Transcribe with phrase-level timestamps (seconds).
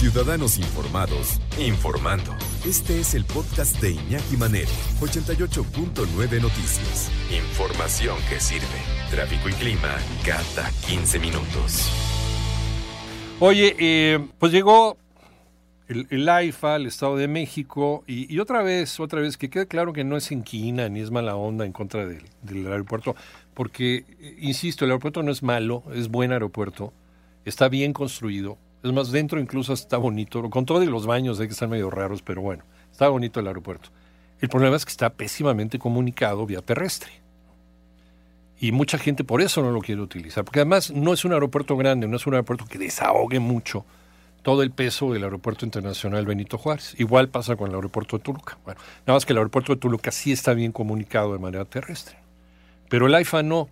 [0.00, 2.34] Ciudadanos Informados, informando.
[2.64, 7.10] Este es el podcast de Iñaki Manero, 88.9 Noticias.
[7.30, 8.64] Información que sirve.
[9.10, 9.94] Tráfico y clima
[10.24, 11.92] cada 15 minutos.
[13.40, 14.96] Oye, eh, pues llegó
[15.86, 19.92] el, el, AIFA al Estado de México y, otra vez, otra vez, que quede claro
[19.92, 23.16] que no es inquina ni es mala onda en contra del, del aeropuerto,
[23.52, 26.94] porque, eh, insisto, el aeropuerto no es malo, es buen aeropuerto,
[27.44, 31.70] está bien construido, es más, dentro incluso está bonito, con todos los baños que están
[31.70, 33.90] medio raros, pero bueno, está bonito el aeropuerto.
[34.40, 37.10] El problema es que está pésimamente comunicado vía terrestre.
[38.58, 41.76] Y mucha gente por eso no lo quiere utilizar, porque además no es un aeropuerto
[41.76, 43.84] grande, no es un aeropuerto que desahogue mucho
[44.42, 46.94] todo el peso del Aeropuerto Internacional Benito Juárez.
[46.98, 48.58] Igual pasa con el aeropuerto de Toluca.
[48.66, 52.16] Nada más que el aeropuerto de Toluca sí está bien comunicado de manera terrestre,
[52.88, 53.68] pero el AIFA no.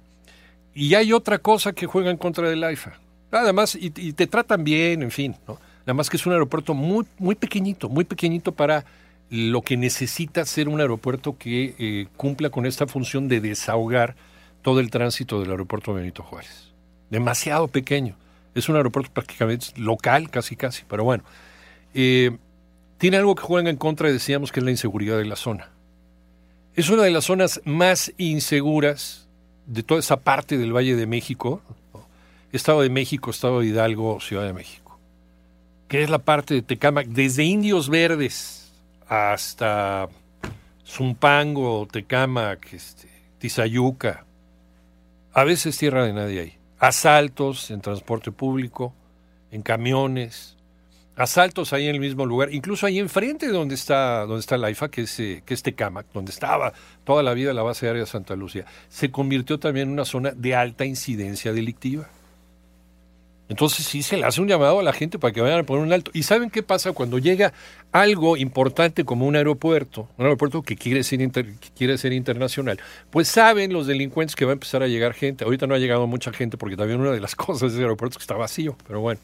[0.75, 2.99] Y hay otra cosa que juega en contra del AIFA,
[3.31, 5.59] Además, y, y, te tratan bien, en fin, ¿no?
[5.81, 8.85] Nada más que es un aeropuerto muy, muy pequeñito, muy pequeñito para
[9.31, 14.17] lo que necesita ser un aeropuerto que eh, cumpla con esta función de desahogar
[14.63, 16.73] todo el tránsito del aeropuerto Benito Juárez.
[17.11, 18.17] Demasiado pequeño.
[18.55, 21.25] Es un aeropuerto prácticamente local, casi casi, pero bueno.
[21.95, 22.37] Eh,
[22.97, 25.71] tiene algo que juega en contra, decíamos, que es la inseguridad de la zona.
[26.75, 29.29] Es una de las zonas más inseguras
[29.67, 31.63] de toda esa parte del Valle de México,
[32.53, 34.99] Estado de México, Estado de Hidalgo, Ciudad de México,
[35.89, 38.73] que es la parte de Tecámac, desde Indios Verdes
[39.07, 40.09] hasta
[40.87, 44.25] Zumpango, Tecámac, este, Tizayuca,
[45.33, 46.59] a veces tierra de nadie ahí.
[46.79, 48.95] Asaltos en transporte público,
[49.51, 50.57] en camiones,
[51.17, 54.71] asaltos ahí en el mismo lugar, incluso ahí enfrente de donde está, donde está la
[54.71, 56.73] IFA, que es, eh, Tecámac, donde estaba
[57.05, 60.55] toda la vida la base aérea Santa Lucía, se convirtió también en una zona de
[60.55, 62.09] alta incidencia delictiva.
[63.49, 65.83] Entonces sí se le hace un llamado a la gente para que vayan a poner
[65.83, 66.11] un alto.
[66.13, 67.55] ¿Y saben qué pasa cuando llega
[67.93, 72.79] algo importante como un aeropuerto, un aeropuerto que quiere ser, quiere ser internacional?
[73.11, 75.45] Pues saben los delincuentes que va a empezar a llegar gente.
[75.45, 78.15] Ahorita no ha llegado mucha gente porque también una de las cosas de ese aeropuerto
[78.15, 79.21] es que está vacío, pero bueno.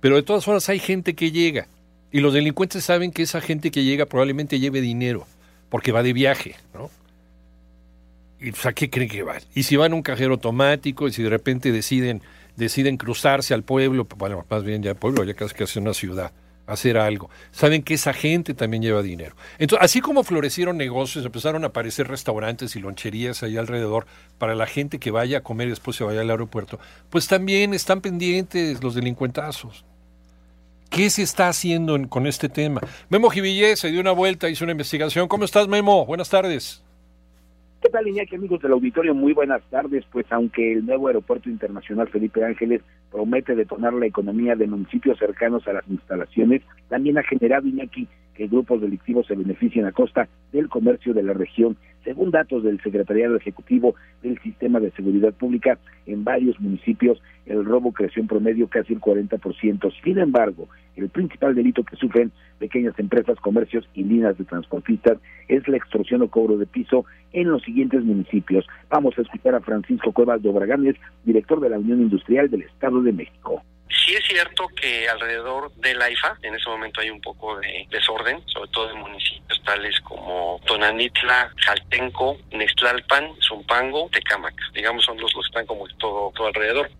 [0.00, 1.66] Pero de todas formas hay gente que llega.
[2.12, 5.26] Y los delincuentes saben que esa gente que llega probablemente lleve dinero,
[5.68, 6.90] porque va de viaje, ¿no?
[8.38, 9.40] ¿Y pues, a qué creen que van?
[9.54, 12.22] Y si van a un cajero automático y si de repente deciden
[12.56, 15.94] deciden cruzarse al pueblo, bueno, más bien ya el pueblo, ya casi que hace una
[15.94, 16.32] ciudad,
[16.66, 17.30] hacer algo.
[17.50, 19.34] Saben que esa gente también lleva dinero.
[19.58, 24.06] Entonces, así como florecieron negocios, empezaron a aparecer restaurantes y loncherías ahí alrededor
[24.38, 26.78] para la gente que vaya a comer y después se vaya al aeropuerto,
[27.10, 29.84] pues también están pendientes los delincuentazos.
[30.90, 32.82] ¿Qué se está haciendo con este tema?
[33.08, 35.26] Memo Jivillé se dio una vuelta, hizo una investigación.
[35.26, 36.04] ¿Cómo estás, Memo?
[36.04, 36.82] Buenas tardes.
[37.82, 39.12] ¿Qué tal, Iñaki, amigos del auditorio?
[39.12, 40.04] Muy buenas tardes.
[40.12, 45.66] Pues aunque el nuevo aeropuerto internacional Felipe Ángeles promete detonar la economía de municipios cercanos
[45.66, 50.68] a las instalaciones, también ha generado, Iñaki, que grupos delictivos se beneficien a costa del
[50.68, 51.76] comercio de la región.
[52.04, 57.92] Según datos del Secretariado Ejecutivo del Sistema de Seguridad Pública, en varios municipios el robo
[57.92, 59.92] creció en promedio casi el 40%.
[60.02, 65.66] Sin embargo, el principal delito que sufren pequeñas empresas, comercios y líneas de transportistas es
[65.68, 68.66] la extorsión o cobro de piso en los siguientes municipios.
[68.90, 73.02] Vamos a escuchar a Francisco Cuevas de Obraganes, director de la Unión Industrial del Estado
[73.02, 73.62] de México.
[73.92, 77.86] Sí es cierto que alrededor de la IFA en ese momento hay un poco de
[77.90, 84.54] desorden, sobre todo en municipios tales como Tonanitla, Jaltenco, Nextlalpan, Zumpango, Tecámac.
[84.74, 86.90] Digamos son los, los que están como todo, todo alrededor.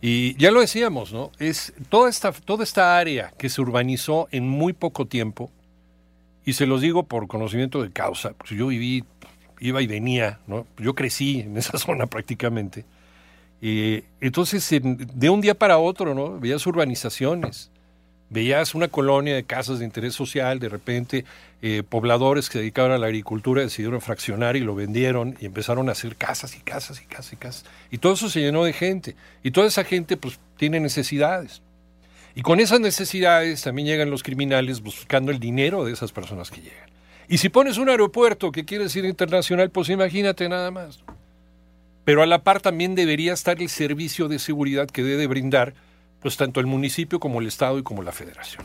[0.00, 1.32] Y ya lo decíamos, ¿no?
[1.38, 5.50] Es toda esta, toda esta área que se urbanizó en muy poco tiempo,
[6.44, 9.04] y se los digo por conocimiento de causa, porque yo viví,
[9.60, 10.66] iba y venía, ¿no?
[10.78, 12.84] Yo crecí en esa zona prácticamente.
[13.66, 16.38] Eh, entonces, de un día para otro, ¿no?
[16.38, 17.70] Veías urbanizaciones,
[18.28, 21.24] veías una colonia de casas de interés social, de repente
[21.62, 25.88] eh, pobladores que se dedicaban a la agricultura decidieron fraccionar y lo vendieron y empezaron
[25.88, 27.64] a hacer casas y casas y casas y casas.
[27.90, 29.16] Y todo eso se llenó de gente.
[29.42, 31.62] Y toda esa gente pues tiene necesidades.
[32.34, 36.60] Y con esas necesidades también llegan los criminales buscando el dinero de esas personas que
[36.60, 36.90] llegan.
[37.28, 41.02] Y si pones un aeropuerto que quiere decir internacional, pues imagínate nada más.
[42.04, 45.74] Pero a la par también debería estar el servicio de seguridad que debe brindar
[46.20, 48.64] pues tanto el municipio como el Estado y como la Federación.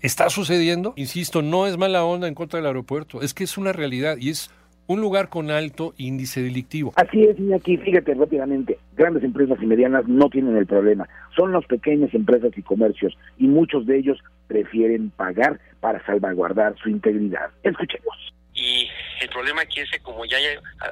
[0.00, 0.94] ¿Está sucediendo?
[0.96, 4.30] Insisto, no es mala onda en contra del aeropuerto, es que es una realidad y
[4.30, 4.50] es
[4.86, 6.92] un lugar con alto índice delictivo.
[6.96, 11.52] Así es, y aquí fíjate rápidamente, grandes empresas y medianas no tienen el problema, son
[11.52, 14.18] las pequeñas empresas y comercios y muchos de ellos
[14.48, 17.50] prefieren pagar para salvaguardar su integridad.
[17.62, 18.16] Escuchemos
[18.60, 18.90] y
[19.20, 20.44] el problema aquí es que como ya hay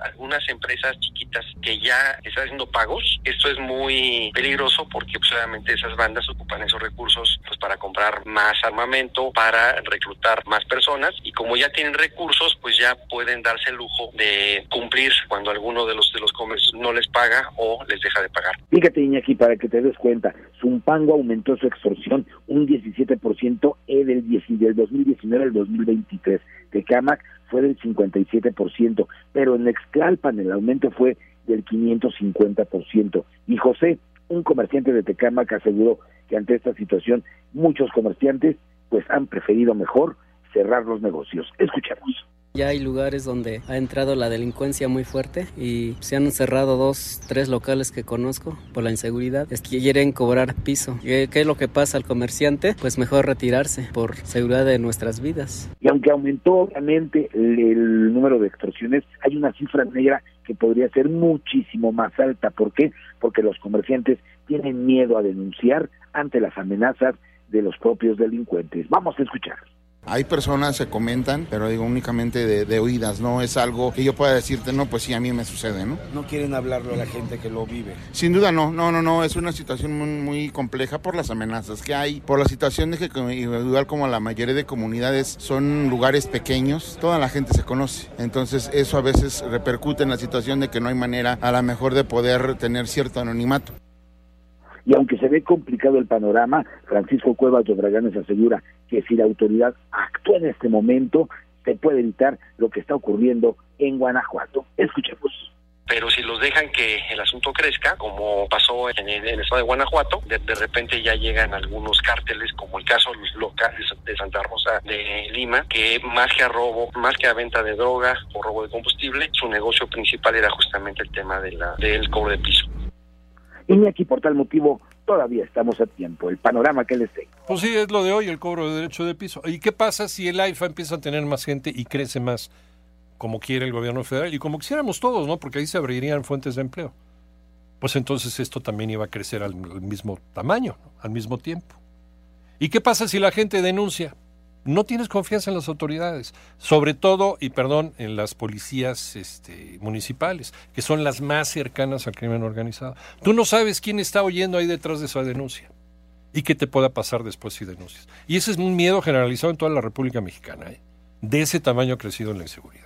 [0.03, 5.75] algunas empresas chiquitas que ya están haciendo pagos, esto es muy peligroso porque pues, obviamente
[5.75, 11.33] esas bandas ocupan esos recursos pues para comprar más armamento, para reclutar más personas y
[11.33, 15.95] como ya tienen recursos, pues ya pueden darse el lujo de cumplir cuando alguno de
[15.95, 18.53] los de los comercios no les paga o les deja de pagar.
[18.71, 24.75] Fíjate, Iñaki, para que te des cuenta, Zumpango aumentó su extorsión un 17% del, del
[24.75, 26.41] 2019 al 2023.
[26.71, 31.17] Tecamac fue del 57%, pero en Exclalpan el aumento fue
[31.47, 33.25] del 550%.
[33.47, 38.57] Y José, un comerciante de Tecamac, aseguró que ante esta situación muchos comerciantes
[38.91, 40.17] pues han preferido mejor
[40.53, 41.47] cerrar los negocios.
[41.59, 42.27] Escuchemos.
[42.55, 47.21] Ya hay lugares donde ha entrado la delincuencia muy fuerte y se han cerrado dos,
[47.29, 49.47] tres locales que conozco por la inseguridad.
[49.53, 50.99] Es que quieren cobrar piso.
[51.03, 52.75] ¿Qué, es lo que pasa al comerciante?
[52.81, 55.71] Pues mejor retirarse por seguridad de nuestras vidas.
[55.81, 60.89] Y aunque aumentó obviamente el, el número de extorsiones, hay una cifra negra que podría
[60.89, 62.51] ser muchísimo más alta.
[62.51, 62.93] ¿Por qué?
[63.21, 67.15] Porque los comerciantes tienen miedo a denunciar ante las amenazas
[67.49, 68.89] de los propios delincuentes.
[68.89, 69.59] Vamos a escuchar.
[70.11, 74.35] Hay personas que comentan, pero digo únicamente de, oídas, no es algo que yo pueda
[74.35, 75.99] decirte, no, pues sí, a mí me sucede, ¿no?
[76.15, 77.95] No quieren hablarlo a la gente que lo vive.
[78.13, 81.95] Sin duda no, no, no, no, es una situación muy, compleja por las amenazas que
[81.95, 86.97] hay, por la situación de que igual como la mayoría de comunidades son lugares pequeños,
[87.01, 90.81] toda la gente se conoce, entonces eso a veces repercute en la situación de que
[90.81, 93.73] no hay manera a la mejor de poder tener cierto anonimato.
[94.87, 99.25] Y aunque se ve complicado el panorama, Francisco Cuevas de Braganes asegura que si la
[99.25, 101.29] autoridad actúa en este momento,
[101.65, 104.65] se puede evitar lo que está ocurriendo en Guanajuato.
[104.77, 105.49] Escuchemos
[105.89, 110.21] pero si los dejan que el asunto crezca, como pasó en el, estado de Guanajuato,
[110.27, 115.29] de, repente ya llegan algunos cárteles, como el caso los locales de Santa Rosa de
[115.33, 118.69] Lima, que más que a robo, más que a venta de droga o robo de
[118.69, 122.67] combustible, su negocio principal era justamente el tema de la, del cobro de piso.
[123.67, 126.29] Y aquí por tal motivo todavía estamos a tiempo.
[126.29, 127.31] El panorama que les tengo.
[127.47, 129.41] Pues sí, es lo de hoy, el cobro de derecho de piso.
[129.47, 132.51] ¿Y qué pasa si el AIFA empieza a tener más gente y crece más,
[133.17, 135.39] como quiere el gobierno federal y como quisiéramos todos, ¿no?
[135.39, 136.93] Porque ahí se abrirían fuentes de empleo.
[137.81, 141.75] Pues entonces esto también iba a crecer al, mismo tamaño, al mismo tiempo.
[142.59, 144.15] ¿Y qué pasa si la gente denuncia?
[144.69, 150.53] No tienes confianza en las autoridades, sobre todo, y perdón, en las policías este, municipales,
[150.75, 152.95] que son las más cercanas al crimen organizado.
[153.23, 155.71] Tú no sabes quién está oyendo ahí detrás de esa denuncia
[156.35, 158.09] y qué te pueda pasar después si denuncias.
[158.27, 160.83] Y ese es un miedo generalizado en toda la República Mexicana, ¿eh?
[161.23, 162.85] de ese tamaño crecido en la inseguridad.